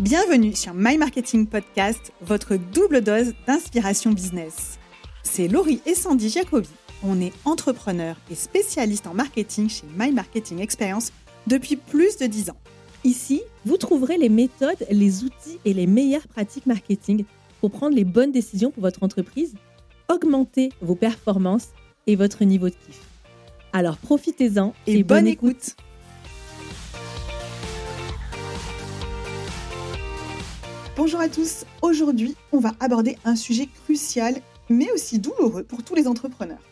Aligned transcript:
Bienvenue 0.00 0.56
sur 0.56 0.72
My 0.72 0.96
Marketing 0.96 1.46
Podcast, 1.46 2.12
votre 2.22 2.56
double 2.56 3.02
dose 3.02 3.34
d'inspiration 3.46 4.10
business. 4.10 4.78
C'est 5.22 5.48
Laurie 5.48 5.82
et 5.84 5.94
Sandy 5.94 6.30
Jacobi. 6.30 6.70
On 7.02 7.20
est 7.20 7.32
entrepreneurs 7.44 8.16
et 8.30 8.34
spécialistes 8.34 9.06
en 9.06 9.12
marketing 9.12 9.68
chez 9.68 9.84
My 9.98 10.10
Marketing 10.10 10.60
Experience 10.60 11.12
depuis 11.46 11.76
plus 11.76 12.16
de 12.16 12.24
10 12.24 12.50
ans. 12.50 12.56
Ici, 13.04 13.42
vous 13.66 13.76
trouverez 13.76 14.16
les 14.16 14.30
méthodes, 14.30 14.86
les 14.90 15.24
outils 15.24 15.58
et 15.66 15.74
les 15.74 15.86
meilleures 15.86 16.26
pratiques 16.26 16.66
marketing 16.66 17.24
pour 17.60 17.70
prendre 17.70 17.94
les 17.94 18.04
bonnes 18.04 18.32
décisions 18.32 18.70
pour 18.70 18.82
votre 18.82 19.02
entreprise, 19.02 19.54
augmenter 20.08 20.70
vos 20.80 20.94
performances 20.94 21.68
et 22.06 22.16
votre 22.16 22.44
niveau 22.44 22.70
de 22.70 22.74
kiff. 22.74 23.00
Alors 23.74 23.98
profitez-en 23.98 24.72
et, 24.86 25.02
bonne, 25.02 25.26
écoute. 25.26 25.76
Bonjour 31.04 31.18
à 31.18 31.28
tous, 31.28 31.64
aujourd'hui 31.82 32.36
on 32.52 32.60
va 32.60 32.76
aborder 32.78 33.18
un 33.24 33.34
sujet 33.34 33.66
crucial 33.66 34.36
mais 34.70 34.88
aussi 34.92 35.18
douloureux 35.18 35.64
pour 35.64 35.82
tous 35.82 35.96
les 35.96 36.06
entrepreneurs. 36.06 36.62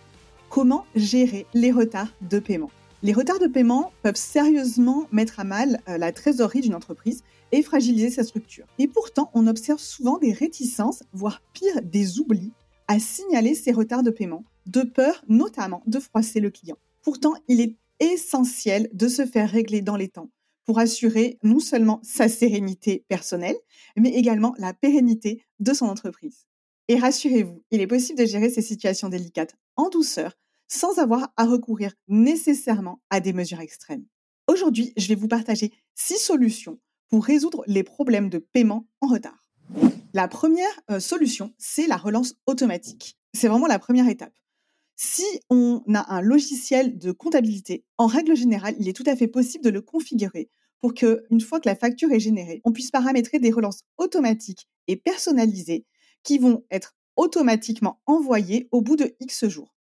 Comment 0.49 0.87
gérer 0.95 1.47
les 1.53 1.73
retards 1.73 2.13
de 2.21 2.39
paiement? 2.39 2.71
Les 3.03 3.13
retards 3.13 3.41
de 3.41 3.49
paiement 3.49 3.91
peuvent 4.05 4.15
sérieusement 4.15 5.09
mettre 5.11 5.41
à 5.41 5.45
mal 5.45 5.81
euh, 5.89 5.99
la 5.99 6.13
trésorerie 6.13 6.61
d'une 6.61 6.77
entreprise 6.77 7.25
et 7.51 7.65
fragiliser 7.65 8.09
sa 8.09 8.23
structure. 8.23 8.67
Et 8.79 8.87
pourtant, 8.87 9.33
on 9.35 9.49
observe 9.49 9.81
souvent 9.81 10.17
des 10.17 10.33
réticences, 10.33 11.03
voire 11.13 11.43
pire, 11.53 11.83
des 11.83 12.21
oublis 12.21 12.53
à 12.87 13.01
signaler 13.01 13.57
ces 13.57 13.73
retards 13.73 14.05
de 14.05 14.13
paiement, 14.13 14.45
de 14.67 14.83
peur 14.83 15.25
notamment 15.27 15.83
de 15.89 15.99
froisser 15.99 16.39
le 16.39 16.51
client. 16.51 16.79
Pourtant, 17.03 17.35
il 17.49 17.61
est 17.61 17.75
essentiel 17.99 18.91
de 18.93 19.09
se 19.09 19.27
faire 19.27 19.51
régler 19.51 19.81
dans 19.81 19.97
les 19.97 20.09
temps 20.09 20.31
pour 20.65 20.79
assurer 20.79 21.39
non 21.43 21.59
seulement 21.59 22.01
sa 22.03 22.29
sérénité 22.29 23.05
personnelle, 23.09 23.57
mais 23.97 24.11
également 24.11 24.55
la 24.59 24.75
pérennité 24.75 25.45
de 25.59 25.73
son 25.73 25.87
entreprise. 25.87 26.47
Et 26.89 26.99
rassurez-vous, 26.99 27.63
il 27.71 27.81
est 27.81 27.87
possible 27.87 28.19
de 28.19 28.27
gérer 28.27 28.51
ces 28.51 28.63
situations 28.63 29.09
délicates 29.09 29.57
en 29.77 29.89
douceur 29.89 30.37
sans 30.69 30.99
avoir 30.99 31.33
à 31.37 31.45
recourir 31.45 31.93
nécessairement 32.09 33.01
à 33.11 33.21
des 33.21 33.33
mesures 33.33 33.61
extrêmes. 33.61 34.07
Aujourd'hui, 34.47 34.93
je 34.97 35.09
vais 35.09 35.15
vous 35.15 35.29
partager 35.29 35.73
six 35.95 36.19
solutions 36.19 36.79
pour 37.09 37.25
résoudre 37.25 37.65
les 37.67 37.83
problèmes 37.83 38.29
de 38.31 38.39
paiement 38.39 38.87
en 39.01 39.09
retard. 39.09 39.47
La 40.13 40.27
première 40.27 40.81
euh, 40.91 40.99
solution, 40.99 41.53
c'est 41.59 41.87
la 41.87 41.97
relance 41.97 42.35
automatique. 42.47 43.17
C'est 43.33 43.49
vraiment 43.49 43.67
la 43.67 43.79
première 43.79 44.09
étape. 44.09 44.35
Si 45.03 45.25
on 45.49 45.83
a 45.95 46.15
un 46.15 46.21
logiciel 46.21 46.99
de 46.99 47.11
comptabilité, 47.11 47.87
en 47.97 48.07
règle 48.07 48.37
générale, 48.37 48.77
il 48.79 48.87
est 48.87 48.93
tout 48.93 49.07
à 49.07 49.17
fait 49.17 49.29
possible 49.29 49.65
de 49.65 49.71
le 49.71 49.81
configurer 49.81 50.51
pour 50.83 50.93
que, 50.93 51.25
une 51.31 51.41
fois 51.41 51.59
que 51.59 51.71
la 51.71 51.75
facture 51.75 52.13
est 52.13 52.21
générée, 52.21 52.61
on 52.65 52.73
puisse 52.73 52.91
paramétrer 52.91 53.39
des 53.39 53.51
relances 53.51 53.81
automatiques 53.97 54.69
et 54.89 54.97
personnalisées 54.97 55.87
qui 56.23 56.37
vont 56.37 56.67
être 56.71 56.95
automatiquement 57.17 58.03
envoyées 58.05 58.69
au 58.73 58.83
bout 58.83 58.97
de 58.97 59.17
X 59.21 59.49
jours. 59.49 59.75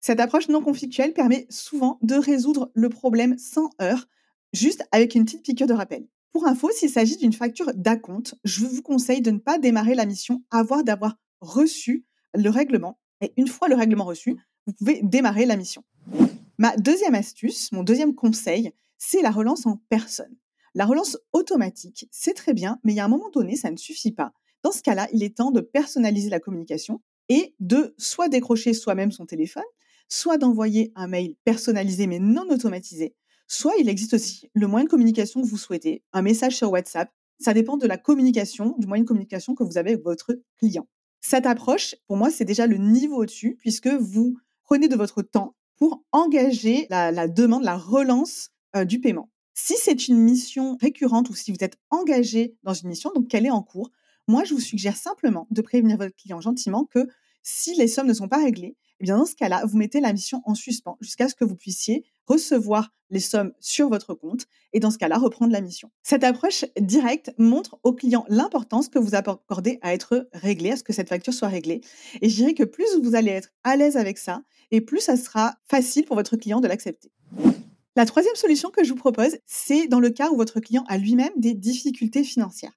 Cette 0.00 0.20
approche 0.20 0.48
non 0.48 0.62
conflictuelle 0.62 1.12
permet 1.12 1.48
souvent 1.50 1.98
de 2.02 2.14
résoudre 2.14 2.70
le 2.72 2.88
problème 2.88 3.36
sans 3.38 3.68
heurts, 3.80 4.06
juste 4.52 4.84
avec 4.92 5.16
une 5.16 5.24
petite 5.24 5.42
piqûre 5.42 5.66
de 5.66 5.74
rappel. 5.74 6.06
Pour 6.30 6.46
info, 6.46 6.70
s'il 6.70 6.88
s'agit 6.88 7.16
d'une 7.16 7.32
facture 7.32 7.74
d'acompte, 7.74 8.36
je 8.44 8.64
vous 8.64 8.82
conseille 8.82 9.22
de 9.22 9.32
ne 9.32 9.38
pas 9.38 9.58
démarrer 9.58 9.96
la 9.96 10.06
mission 10.06 10.44
avant 10.52 10.82
d'avoir 10.82 11.16
reçu 11.40 12.04
le 12.32 12.48
règlement. 12.48 13.00
Et 13.22 13.32
une 13.36 13.48
fois 13.48 13.68
le 13.68 13.76
règlement 13.76 14.04
reçu, 14.04 14.36
vous 14.66 14.72
pouvez 14.72 15.00
démarrer 15.02 15.46
la 15.46 15.56
mission. 15.56 15.84
Ma 16.58 16.76
deuxième 16.76 17.14
astuce, 17.14 17.72
mon 17.72 17.82
deuxième 17.82 18.14
conseil, 18.14 18.72
c'est 18.98 19.22
la 19.22 19.30
relance 19.30 19.66
en 19.66 19.80
personne. 19.88 20.36
La 20.74 20.86
relance 20.86 21.18
automatique, 21.32 22.08
c'est 22.10 22.34
très 22.34 22.54
bien, 22.54 22.78
mais 22.84 22.92
il 22.92 22.96
y 22.96 23.00
a 23.00 23.04
un 23.04 23.08
moment 23.08 23.30
donné, 23.30 23.56
ça 23.56 23.70
ne 23.70 23.76
suffit 23.76 24.12
pas. 24.12 24.32
Dans 24.62 24.72
ce 24.72 24.82
cas-là, 24.82 25.08
il 25.12 25.22
est 25.22 25.36
temps 25.36 25.50
de 25.50 25.60
personnaliser 25.60 26.30
la 26.30 26.40
communication 26.40 27.02
et 27.28 27.54
de 27.60 27.94
soit 27.98 28.28
décrocher 28.28 28.72
soi-même 28.72 29.10
son 29.10 29.26
téléphone, 29.26 29.64
soit 30.08 30.38
d'envoyer 30.38 30.92
un 30.94 31.08
mail 31.08 31.36
personnalisé 31.44 32.06
mais 32.06 32.20
non 32.20 32.48
automatisé, 32.48 33.14
soit 33.48 33.74
il 33.78 33.88
existe 33.88 34.14
aussi 34.14 34.50
le 34.54 34.66
moyen 34.66 34.84
de 34.84 34.90
communication 34.90 35.42
que 35.42 35.46
vous 35.46 35.58
souhaitez, 35.58 36.02
un 36.12 36.22
message 36.22 36.56
sur 36.56 36.70
WhatsApp. 36.70 37.10
Ça 37.38 37.54
dépend 37.54 37.76
de 37.76 37.86
la 37.86 37.98
communication, 37.98 38.76
du 38.78 38.86
moyen 38.86 39.02
de 39.02 39.08
communication 39.08 39.54
que 39.54 39.64
vous 39.64 39.78
avez 39.78 39.92
avec 39.92 40.04
votre 40.04 40.38
client. 40.58 40.86
Cette 41.20 41.46
approche, 41.46 41.94
pour 42.06 42.16
moi, 42.16 42.30
c'est 42.30 42.44
déjà 42.44 42.66
le 42.66 42.76
niveau 42.76 43.22
au-dessus 43.22 43.56
puisque 43.58 43.88
vous 43.88 44.36
prenez 44.72 44.88
de 44.88 44.96
votre 44.96 45.20
temps 45.20 45.54
pour 45.76 46.02
engager 46.12 46.86
la, 46.88 47.28
demande, 47.28 47.62
la 47.62 47.76
relance 47.76 48.48
euh, 48.74 48.86
du 48.86 49.00
paiement. 49.00 49.28
Si 49.52 49.74
c'est 49.76 50.08
une 50.08 50.16
mission 50.16 50.78
récurrente 50.80 51.28
ou 51.28 51.34
si 51.34 51.52
vous 51.52 51.58
êtes 51.60 51.76
engagé 51.90 52.56
dans 52.62 52.72
une 52.72 52.88
mission, 52.88 53.10
donc 53.14 53.28
qu'elle 53.28 53.44
est 53.44 53.50
en 53.50 53.62
cours, 53.62 53.90
moi, 54.28 54.44
je 54.44 54.54
vous 54.54 54.60
suggère 54.60 54.96
simplement 54.96 55.46
de 55.50 55.60
prévenir 55.60 55.98
votre 55.98 56.16
client 56.16 56.40
gentiment 56.40 56.86
que 56.86 57.06
si 57.42 57.74
les 57.74 57.86
sommes 57.86 58.06
ne 58.06 58.14
sont 58.14 58.28
pas 58.28 58.42
réglées, 58.42 58.78
eh 59.02 59.06
dans 59.06 59.26
ce 59.26 59.34
cas-là, 59.34 59.64
vous 59.66 59.76
mettez 59.76 60.00
la 60.00 60.12
mission 60.12 60.42
en 60.44 60.54
suspens 60.54 60.96
jusqu'à 61.00 61.28
ce 61.28 61.34
que 61.34 61.44
vous 61.44 61.56
puissiez 61.56 62.04
recevoir 62.26 62.92
les 63.10 63.20
sommes 63.20 63.52
sur 63.60 63.88
votre 63.88 64.14
compte 64.14 64.46
et 64.72 64.80
dans 64.80 64.90
ce 64.90 64.98
cas-là, 64.98 65.18
reprendre 65.18 65.52
la 65.52 65.60
mission. 65.60 65.90
Cette 66.02 66.24
approche 66.24 66.64
directe 66.80 67.32
montre 67.36 67.78
au 67.82 67.92
client 67.92 68.24
l'importance 68.28 68.88
que 68.88 68.98
vous 68.98 69.14
accordez 69.14 69.78
à 69.82 69.92
être 69.92 70.28
réglé, 70.32 70.70
à 70.70 70.76
ce 70.76 70.82
que 70.82 70.92
cette 70.92 71.08
facture 71.08 71.34
soit 71.34 71.48
réglée. 71.48 71.82
Et 72.22 72.28
je 72.28 72.36
dirais 72.36 72.54
que 72.54 72.64
plus 72.64 72.86
vous 73.02 73.14
allez 73.14 73.30
être 73.30 73.50
à 73.64 73.76
l'aise 73.76 73.96
avec 73.96 74.18
ça 74.18 74.42
et 74.70 74.80
plus 74.80 75.00
ça 75.00 75.16
sera 75.16 75.56
facile 75.68 76.04
pour 76.04 76.16
votre 76.16 76.36
client 76.36 76.60
de 76.60 76.68
l'accepter. 76.68 77.10
La 77.94 78.06
troisième 78.06 78.34
solution 78.36 78.70
que 78.70 78.84
je 78.84 78.90
vous 78.90 78.96
propose, 78.96 79.36
c'est 79.44 79.86
dans 79.86 80.00
le 80.00 80.08
cas 80.08 80.30
où 80.30 80.36
votre 80.36 80.60
client 80.60 80.84
a 80.88 80.96
lui-même 80.96 81.32
des 81.36 81.52
difficultés 81.52 82.24
financières 82.24 82.72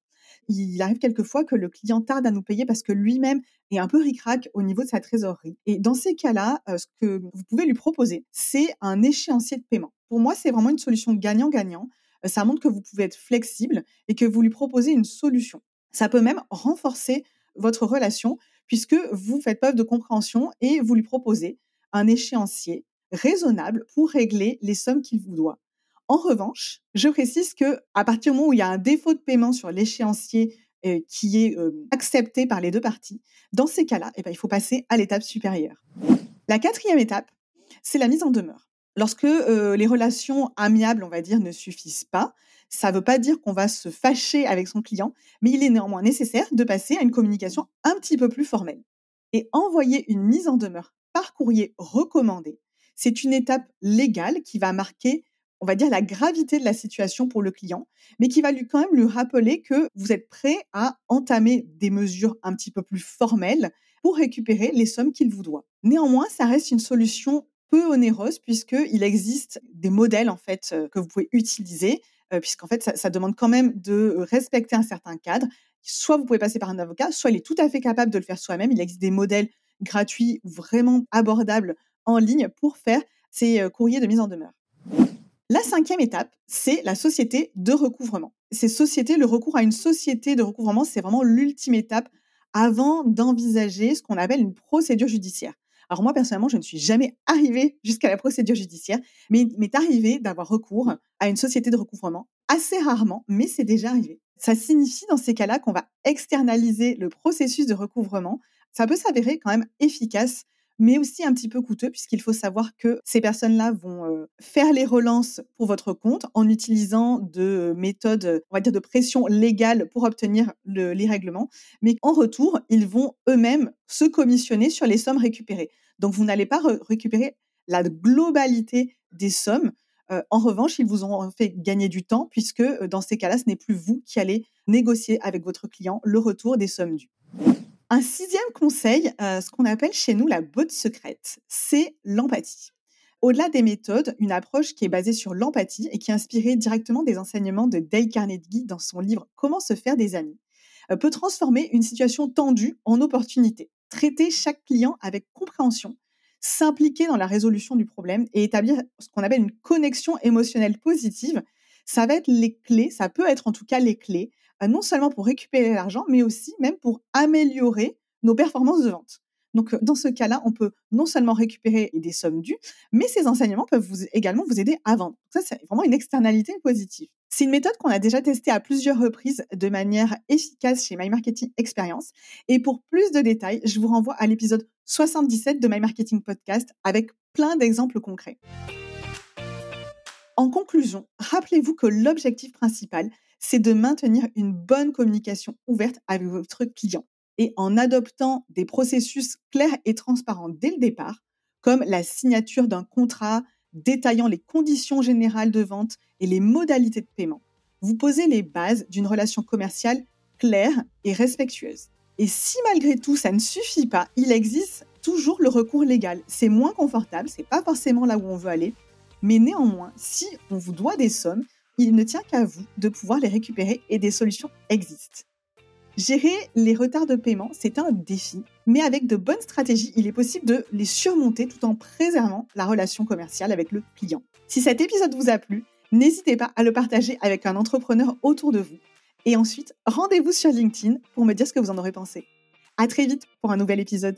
il 0.48 0.82
arrive 0.82 1.00
quelquefois 1.00 1.44
que 1.44 1.56
le 1.56 1.70
client 1.70 2.02
tarde 2.02 2.26
à 2.26 2.32
nous 2.32 2.42
payer 2.42 2.66
parce 2.66 2.82
que 2.82 2.92
lui-même 2.92 3.42
est 3.72 3.80
un 3.80 3.88
peu 3.88 4.02
ricrac 4.02 4.50
au 4.54 4.62
niveau 4.62 4.84
de 4.84 4.88
sa 4.88 5.00
trésorerie. 5.00 5.58
Et 5.66 5.80
dans 5.80 5.94
ces 5.94 6.16
cas-là, 6.16 6.62
euh, 6.70 6.78
ce 6.78 6.86
que 7.02 7.22
vous 7.34 7.44
pouvez 7.50 7.66
lui 7.66 7.74
proposer, 7.74 8.26
c'est 8.32 8.68
un 8.82 9.02
échéancier 9.02 9.58
de 9.58 9.64
paiement. 9.64 9.94
Pour 10.10 10.20
moi, 10.20 10.36
c'est 10.36 10.52
vraiment 10.52 10.70
une 10.70 10.78
solution 10.78 11.14
gagnant-gagnant. 11.14 11.90
Euh, 12.26 12.28
ça 12.28 12.46
montre 12.46 12.62
que 12.62 12.68
vous 12.68 12.82
pouvez 12.82 13.04
être 13.04 13.16
flexible 13.16 13.84
et 14.08 14.16
que 14.16 14.26
vous 14.26 14.42
lui 14.42 14.50
proposez 14.50 14.92
une 14.92 15.06
solution. 15.06 15.62
Ça 15.92 16.10
peut 16.10 16.22
même 16.22 16.42
renforcer 16.50 17.24
votre 17.56 17.86
relation 17.86 18.38
puisque 18.68 18.96
vous 19.12 19.42
faites 19.42 19.60
preuve 19.60 19.76
de 19.76 19.84
compréhension 19.84 20.52
et 20.62 20.80
vous 20.80 20.96
lui 20.96 21.04
proposez 21.04 21.60
un 21.94 22.08
échéancier 22.08 22.86
raisonnable 23.12 23.86
pour 23.94 24.10
régler 24.10 24.60
les 24.62 24.76
sommes 24.76 25.02
qu'il 25.02 25.22
vous 25.22 25.36
doit. 25.36 25.60
En 26.08 26.18
revanche, 26.18 26.82
je 26.94 27.10
précise 27.10 27.54
que 27.54 27.80
à 27.94 28.04
partir 28.04 28.32
du 28.32 28.38
moment 28.38 28.50
où 28.50 28.54
il 28.54 28.60
y 28.60 28.62
a 28.62 28.68
un 28.68 28.78
défaut 28.78 29.14
de 29.14 29.20
paiement 29.20 29.52
sur 29.52 29.72
l'échéancier 29.72 30.56
euh, 30.86 31.00
qui 31.08 31.44
est 31.44 31.58
euh, 31.58 31.72
accepté 31.92 32.46
par 32.46 32.62
les 32.62 32.70
deux 32.70 32.82
parties, 32.82 33.22
dans 33.54 33.66
ces 33.66 33.86
cas-là, 33.86 34.12
eh 34.16 34.22
ben, 34.22 34.30
il 34.30 34.36
faut 34.36 34.48
passer 34.48 34.86
à 34.90 34.98
l'étape 34.98 35.24
supérieure. 35.24 35.84
La 36.48 36.60
quatrième 36.60 37.00
étape, 37.00 37.32
c'est 37.82 37.98
la 37.98 38.08
mise 38.08 38.22
en 38.22 38.30
demeure. 38.30 38.70
Lorsque 38.96 39.24
euh, 39.24 39.76
les 39.76 39.88
relations 39.88 40.52
amiables, 40.58 41.04
on 41.04 41.10
va 41.10 41.22
dire, 41.22 41.40
ne 41.40 41.52
suffisent 41.52 42.06
pas, 42.06 42.36
ça 42.70 42.92
ne 42.92 42.98
veut 42.98 43.04
pas 43.04 43.18
dire 43.18 43.42
qu'on 43.42 43.54
va 43.54 43.68
se 43.68 43.90
fâcher 43.90 44.46
avec 44.46 44.68
son 44.68 44.82
client, 44.82 45.14
mais 45.42 45.52
il 45.52 45.64
est 45.64 45.70
néanmoins 45.70 46.02
nécessaire 46.02 46.48
de 46.52 46.64
passer 46.64 46.98
à 46.98 47.02
une 47.02 47.12
communication 47.12 47.66
un 47.84 47.96
petit 47.96 48.18
peu 48.18 48.30
plus 48.30 48.46
formelle. 48.46 48.84
Et 49.34 49.50
envoyer 49.54 50.10
une 50.12 50.24
mise 50.24 50.48
en 50.48 50.56
demeure 50.56 50.94
par 51.14 51.34
courrier 51.34 51.74
recommandé, 51.78 52.60
c'est 52.96 53.24
une 53.24 53.34
étape 53.34 53.66
légale 53.82 54.42
qui 54.44 54.60
va 54.60 54.72
marquer 54.72 55.26
on 55.62 55.66
va 55.66 55.76
dire, 55.76 55.90
la 55.90 56.02
gravité 56.02 56.60
de 56.60 56.66
la 56.66 56.74
situation 56.74 57.28
pour 57.28 57.42
le 57.42 57.52
client, 57.52 57.88
mais 58.20 58.28
qui 58.28 58.42
va 58.42 58.52
lui 58.52 58.68
quand 58.68 58.80
même 58.80 58.94
lui 58.94 59.06
rappeler 59.06 59.62
que 59.62 59.90
vous 59.96 60.12
êtes 60.12 60.30
prêt 60.30 60.58
à 60.74 60.98
entamer 61.08 61.68
des 61.78 61.90
mesures 61.90 62.36
un 62.44 62.54
petit 62.54 62.72
peu 62.72 62.82
plus 62.82 63.00
formelles 63.00 63.72
pour 64.02 64.18
récupérer 64.18 64.72
les 64.74 64.86
sommes 64.86 65.12
qu'il 65.12 65.34
vous 65.34 65.44
doit. 65.44 65.66
Néanmoins, 65.84 66.28
ça 66.30 66.46
reste 66.46 66.72
une 66.72 66.80
solution 66.80 67.46
peu 67.70 67.86
onéreuse 67.86 68.40
puisqu'il 68.40 69.04
existe 69.04 69.62
des 69.74 69.90
modèles 69.90 70.30
en 70.30 70.38
fait 70.38 70.70
euh, 70.74 70.88
que 70.88 71.00
vous 71.00 71.08
pouvez 71.08 71.30
utiliser, 71.32 72.02
euh, 72.34 72.40
puisqu'en 72.40 72.68
fait 72.68 72.84
ça, 72.84 72.96
ça, 72.96 73.10
demande 73.10 73.36
quand 73.36 73.48
même 73.48 73.74
de 73.76 74.16
respecter 74.18 74.76
un 74.76 74.84
certain 74.84 75.18
cadre. 75.18 75.48
Soit 75.82 76.18
vous 76.18 76.26
pouvez 76.26 76.40
passer 76.40 76.60
par 76.60 76.70
un 76.70 76.80
avocat, 76.80 77.12
soit 77.12 77.32
il 77.32 77.38
est 77.38 77.46
tout 77.46 77.56
à 77.58 77.70
fait 77.70 77.80
capable 77.80 78.12
de 78.12 78.18
le 78.18 78.24
faire 78.24 78.38
soi-même. 78.38 78.72
Il 78.72 78.80
existe 78.80 79.02
des 79.02 79.12
modèles 79.12 79.50
gratuits 79.82 80.42
vraiment 80.44 81.06
abordables 81.12 81.76
en 82.06 82.18
ligne 82.18 82.50
pour 82.50 82.78
faire 82.78 83.02
ces 83.32 83.60
euh, 83.60 83.70
courriers 83.70 84.00
de 84.00 84.08
mise 84.08 84.20
en 84.20 84.28
demeure. 84.28 84.54
La 85.52 85.62
cinquième 85.62 86.00
étape, 86.00 86.36
c'est 86.48 86.82
la 86.84 86.96
société 86.96 87.52
de 87.56 87.72
recouvrement. 87.72 88.34
Ces 88.52 88.68
sociétés, 88.68 89.16
le 89.16 89.28
recours 89.28 89.56
à 89.56 89.62
une 89.62 89.72
société 89.72 90.36
de 90.36 90.42
recouvrement, 90.42 90.84
c'est 90.84 91.02
vraiment 91.02 91.22
l'ultime 91.22 91.76
étape 91.76 92.10
avant 92.54 93.04
d'envisager 93.04 93.94
ce 93.94 94.02
qu'on 94.02 94.18
appelle 94.18 94.40
une 94.40 94.56
procédure 94.56 95.08
judiciaire. 95.08 95.54
Alors 95.88 96.02
moi, 96.02 96.14
personnellement, 96.14 96.50
je 96.50 96.58
ne 96.58 96.64
suis 96.64 96.80
jamais 96.80 97.16
arrivée 97.28 97.78
jusqu'à 97.84 98.10
la 98.10 98.18
procédure 98.18 98.56
judiciaire, 98.56 98.98
mais 99.30 99.42
il 99.42 99.54
m'est 99.60 99.76
arrivé 99.76 100.18
d'avoir 100.18 100.48
recours 100.48 100.96
à 101.20 101.30
une 101.30 101.38
société 101.38 101.70
de 101.70 101.78
recouvrement, 101.78 102.28
assez 102.48 102.80
rarement, 102.80 103.24
mais 103.28 103.46
c'est 103.46 103.64
déjà 103.64 103.90
arrivé. 103.90 104.20
Ça 104.38 104.56
signifie 104.56 105.06
dans 105.12 105.18
ces 105.18 105.36
cas-là 105.36 105.60
qu'on 105.60 105.74
va 105.74 105.88
externaliser 106.06 106.96
le 106.96 107.10
processus 107.10 107.68
de 107.68 107.76
recouvrement. 107.76 108.40
Ça 108.72 108.88
peut 108.88 108.96
s'avérer 108.96 109.38
quand 109.38 109.52
même 109.52 109.68
efficace 109.80 110.46
mais 110.80 110.98
aussi 110.98 111.24
un 111.24 111.34
petit 111.34 111.50
peu 111.50 111.62
coûteux 111.62 111.90
puisqu'il 111.90 112.22
faut 112.22 112.34
savoir 112.34 112.76
que 112.78 113.00
ces 113.06 113.22
personnes-là 113.22 113.72
vont 113.72 114.06
euh, 114.06 114.26
faire 114.42 114.72
les 114.74 114.86
relances 114.86 115.42
pour 115.58 115.68
votre 115.68 115.94
compte 115.94 116.26
en 116.34 116.48
utilisant 116.50 117.20
de 117.20 117.74
méthodes, 117.78 118.44
on 118.50 118.56
va 118.56 118.62
dire, 118.62 118.74
de 118.74 118.80
pression 118.80 119.28
légale 119.28 119.90
pour 119.90 120.04
obtenir 120.04 120.54
les 120.66 121.08
règlements. 121.08 121.50
Mais 121.82 121.96
en 122.02 122.14
retour, 122.14 122.60
ils 122.70 122.88
vont 122.88 123.14
eux-mêmes 123.30 123.72
se 123.88 124.06
commissionner 124.06 124.70
sur 124.70 124.86
les 124.86 124.98
sommes 124.98 125.18
récupérées. 125.18 125.70
Donc, 126.00 126.14
vous 126.14 126.26
n'allez 126.26 126.46
pas 126.46 126.62
récupérer 126.88 127.38
la 127.68 127.84
globalité 127.84 128.96
des 129.12 129.30
sommes. 129.30 129.72
Euh, 130.12 130.22
en 130.30 130.40
revanche, 130.40 130.78
ils 130.80 130.86
vous 130.86 131.04
ont 131.04 131.32
fait 131.32 131.50
gagner 131.50 131.90
du 131.90 132.04
temps 132.04 132.28
puisque 132.30 132.60
euh, 132.60 132.88
dans 132.88 133.02
ces 133.02 133.18
cas-là, 133.18 133.38
ce 133.38 133.44
n'est 133.48 133.56
plus 133.56 133.74
vous 133.74 134.02
qui 134.06 134.20
allez 134.20 134.46
négocier 134.68 135.20
avec 135.22 135.44
votre 135.44 135.68
client 135.68 136.02
le 136.04 136.20
retour 136.20 136.58
des 136.58 136.68
sommes 136.68 136.96
dues. 136.96 137.10
Un 137.92 138.02
sixième 138.02 138.42
conseil, 138.56 139.12
euh, 139.22 139.42
ce 139.42 139.52
qu'on 139.52 139.66
appelle 139.66 139.94
chez 139.94 140.16
nous 140.16 140.26
la 140.26 140.42
botte 140.42 140.72
secrète, 140.72 141.38
c'est 141.48 141.96
l'empathie. 142.04 142.72
Au-delà 143.22 143.48
des 143.50 143.62
méthodes, 143.62 144.16
une 144.18 144.32
approche 144.32 144.74
qui 144.74 144.86
est 144.86 144.90
basée 144.90 145.14
sur 145.14 145.36
l'empathie 145.36 145.88
et 145.92 146.00
qui 146.00 146.10
est 146.10 146.14
inspirée 146.16 146.56
directement 146.56 147.04
des 147.04 147.20
enseignements 147.20 147.68
de 147.68 147.78
Dale 147.78 148.10
Carnegie 148.10 148.66
dans 148.66 148.80
son 148.80 149.02
livre 149.02 149.28
Comment 149.36 149.60
se 149.60 149.76
faire 149.76 149.98
des 149.98 150.16
amis, 150.16 150.40
euh, 150.90 150.96
peut 150.96 151.12
transformer 151.12 151.70
une 151.74 151.84
situation 151.84 152.28
tendue 152.28 152.80
en 152.86 153.02
opportunité. 153.02 153.70
Traiter 153.90 154.32
chaque 154.32 154.66
client 154.66 154.98
avec 155.00 155.28
compréhension, 155.34 155.96
s'impliquer 156.40 157.06
dans 157.06 157.18
la 157.18 157.28
résolution 157.28 157.76
du 157.76 157.86
problème 157.86 158.26
et 158.34 158.44
établir 158.44 158.82
ce 158.98 159.10
qu'on 159.10 159.22
appelle 159.22 159.42
une 159.42 159.52
connexion 159.52 160.18
émotionnelle 160.24 160.80
positive, 160.80 161.44
ça 161.86 162.08
va 162.08 162.16
être 162.16 162.28
les 162.28 162.56
clés, 162.56 162.90
ça 162.90 163.10
peut 163.10 163.28
être 163.28 163.46
en 163.46 163.52
tout 163.52 163.66
cas 163.66 163.80
les 163.80 163.96
clés 163.96 164.32
non 164.68 164.82
seulement 164.82 165.10
pour 165.10 165.26
récupérer 165.26 165.74
l'argent, 165.74 166.06
mais 166.08 166.24
aussi 166.24 166.54
même 166.60 166.78
pour 166.78 167.02
améliorer 167.14 167.98
nos 168.24 168.36
performances 168.36 168.84
de 168.84 168.90
vente. 168.90 169.22
Donc, 169.56 169.74
euh, 169.74 169.80
dans 169.82 169.96
ce 169.96 170.10
cas-là, 170.10 170.42
on 170.46 170.52
peut 170.52 170.72
non 170.92 171.08
seulement 171.08 171.34
récupérer 171.34 171.90
des 171.94 172.12
sommes 172.12 172.42
dues, 172.42 172.58
mais 172.92 173.08
ces 173.08 173.26
enseignements 173.26 173.66
peuvent 173.66 173.86
vous, 173.88 174.04
également 174.12 174.44
vous 174.48 174.60
aider 174.60 174.78
à 174.84 174.96
vendre. 174.96 175.16
Ça, 175.30 175.40
c'est 175.44 175.66
vraiment 175.68 175.84
une 175.84 175.94
externalité 175.94 176.54
positive. 176.62 177.08
C'est 177.30 177.46
une 177.46 177.50
méthode 177.50 177.76
qu'on 177.78 177.90
a 177.90 178.00
déjà 178.00 178.22
testée 178.22 178.52
à 178.52 178.60
plusieurs 178.60 179.00
reprises 179.00 179.46
de 179.54 179.70
manière 179.70 180.16
efficace 180.30 180.86
chez 180.86 180.96
My 180.96 181.10
Marketing 181.10 181.52
Experience. 181.58 182.12
Et 182.48 182.60
pour 182.60 182.84
plus 182.84 183.12
de 183.12 183.22
détails, 183.22 183.62
je 183.64 183.80
vous 183.80 183.88
renvoie 183.88 184.14
à 184.16 184.28
l'épisode 184.28 184.68
77 184.86 185.60
de 185.60 185.68
My 185.68 185.80
Marketing 185.80 186.22
Podcast 186.22 186.70
avec 186.84 187.12
plein 187.34 187.56
d'exemples 187.56 188.00
concrets. 188.00 188.38
En 190.38 190.50
conclusion, 190.50 191.08
rappelez-vous 191.20 191.76
que 191.76 191.88
l'objectif 191.88 192.52
principal, 192.52 193.10
c'est 193.48 193.60
de 193.60 193.74
maintenir 193.74 194.28
une 194.36 194.54
bonne 194.54 194.92
communication 194.92 195.56
ouverte 195.68 196.00
avec 196.08 196.28
votre 196.28 196.66
client. 196.66 197.06
Et 197.38 197.54
en 197.58 197.78
adoptant 197.78 198.44
des 198.50 198.66
processus 198.66 199.38
clairs 199.52 199.78
et 199.86 199.94
transparents 199.94 200.50
dès 200.50 200.72
le 200.72 200.80
départ, 200.80 201.24
comme 201.62 201.84
la 201.86 202.02
signature 202.02 202.68
d'un 202.68 202.84
contrat 202.84 203.44
détaillant 203.74 204.28
les 204.28 204.40
conditions 204.40 205.04
générales 205.04 205.52
de 205.52 205.62
vente 205.62 205.98
et 206.20 206.26
les 206.26 206.40
modalités 206.40 207.02
de 207.02 207.08
paiement, 207.16 207.42
vous 207.82 207.96
posez 207.96 208.26
les 208.26 208.42
bases 208.42 208.88
d'une 208.90 209.06
relation 209.06 209.44
commerciale 209.44 210.04
claire 210.40 210.84
et 211.04 211.14
respectueuse. 211.14 211.90
Et 212.18 212.28
si 212.28 212.58
malgré 212.72 212.96
tout 212.96 213.16
ça 213.16 213.32
ne 213.32 213.40
suffit 213.40 213.88
pas, 213.88 214.08
il 214.16 214.32
existe 214.32 214.88
toujours 215.04 215.38
le 215.40 215.50
recours 215.50 215.84
légal. 215.84 216.22
C'est 216.26 216.50
moins 216.50 216.72
confortable, 216.72 217.30
c'est 217.30 217.48
pas 217.48 217.62
forcément 217.62 218.06
là 218.06 218.18
où 218.18 218.26
on 218.26 218.38
veut 218.38 218.50
aller, 218.50 218.74
mais 219.22 219.38
néanmoins, 219.38 219.92
si 219.98 220.26
on 220.50 220.58
vous 220.58 220.74
doit 220.74 220.98
des 220.98 221.10
sommes, 221.10 221.44
il 221.78 221.96
ne 221.96 222.04
tient 222.04 222.22
qu'à 222.22 222.46
vous 222.46 222.66
de 222.78 222.90
pouvoir 222.90 223.20
les 223.20 223.28
récupérer 223.28 223.82
et 223.90 224.00
des 224.00 224.12
solutions 224.12 224.50
existent. 224.70 225.22
Gérer 225.98 226.34
les 226.56 226.76
retards 226.76 227.06
de 227.06 227.16
paiement, 227.16 227.50
c'est 227.54 227.80
un 227.80 227.92
défi, 227.92 228.44
mais 228.66 228.82
avec 228.82 229.08
de 229.08 229.16
bonnes 229.16 229.40
stratégies, 229.40 229.94
il 229.96 230.08
est 230.08 230.12
possible 230.12 230.46
de 230.46 230.66
les 230.74 230.86
surmonter 230.86 231.48
tout 231.48 231.64
en 231.64 231.74
préservant 231.74 232.48
la 232.54 232.66
relation 232.66 233.06
commerciale 233.06 233.54
avec 233.54 233.72
le 233.72 233.82
client. 233.96 234.22
Si 234.48 234.62
cet 234.62 234.82
épisode 234.82 235.16
vous 235.16 235.30
a 235.30 235.38
plu, 235.38 235.64
n'hésitez 235.94 236.36
pas 236.36 236.52
à 236.58 236.64
le 236.64 236.74
partager 236.74 237.18
avec 237.22 237.46
un 237.46 237.56
entrepreneur 237.56 238.16
autour 238.24 238.52
de 238.52 238.60
vous. 238.60 238.78
Et 239.24 239.38
ensuite, 239.38 239.74
rendez-vous 239.86 240.34
sur 240.34 240.52
LinkedIn 240.52 240.98
pour 241.14 241.26
me 241.26 241.34
dire 241.34 241.48
ce 241.48 241.54
que 241.54 241.62
vous 241.62 241.72
en 241.72 241.78
aurez 241.78 241.94
pensé. 241.94 242.26
À 242.78 242.88
très 242.88 243.06
vite 243.06 243.24
pour 243.42 243.52
un 243.52 243.58
nouvel 243.58 243.80
épisode. 243.80 244.18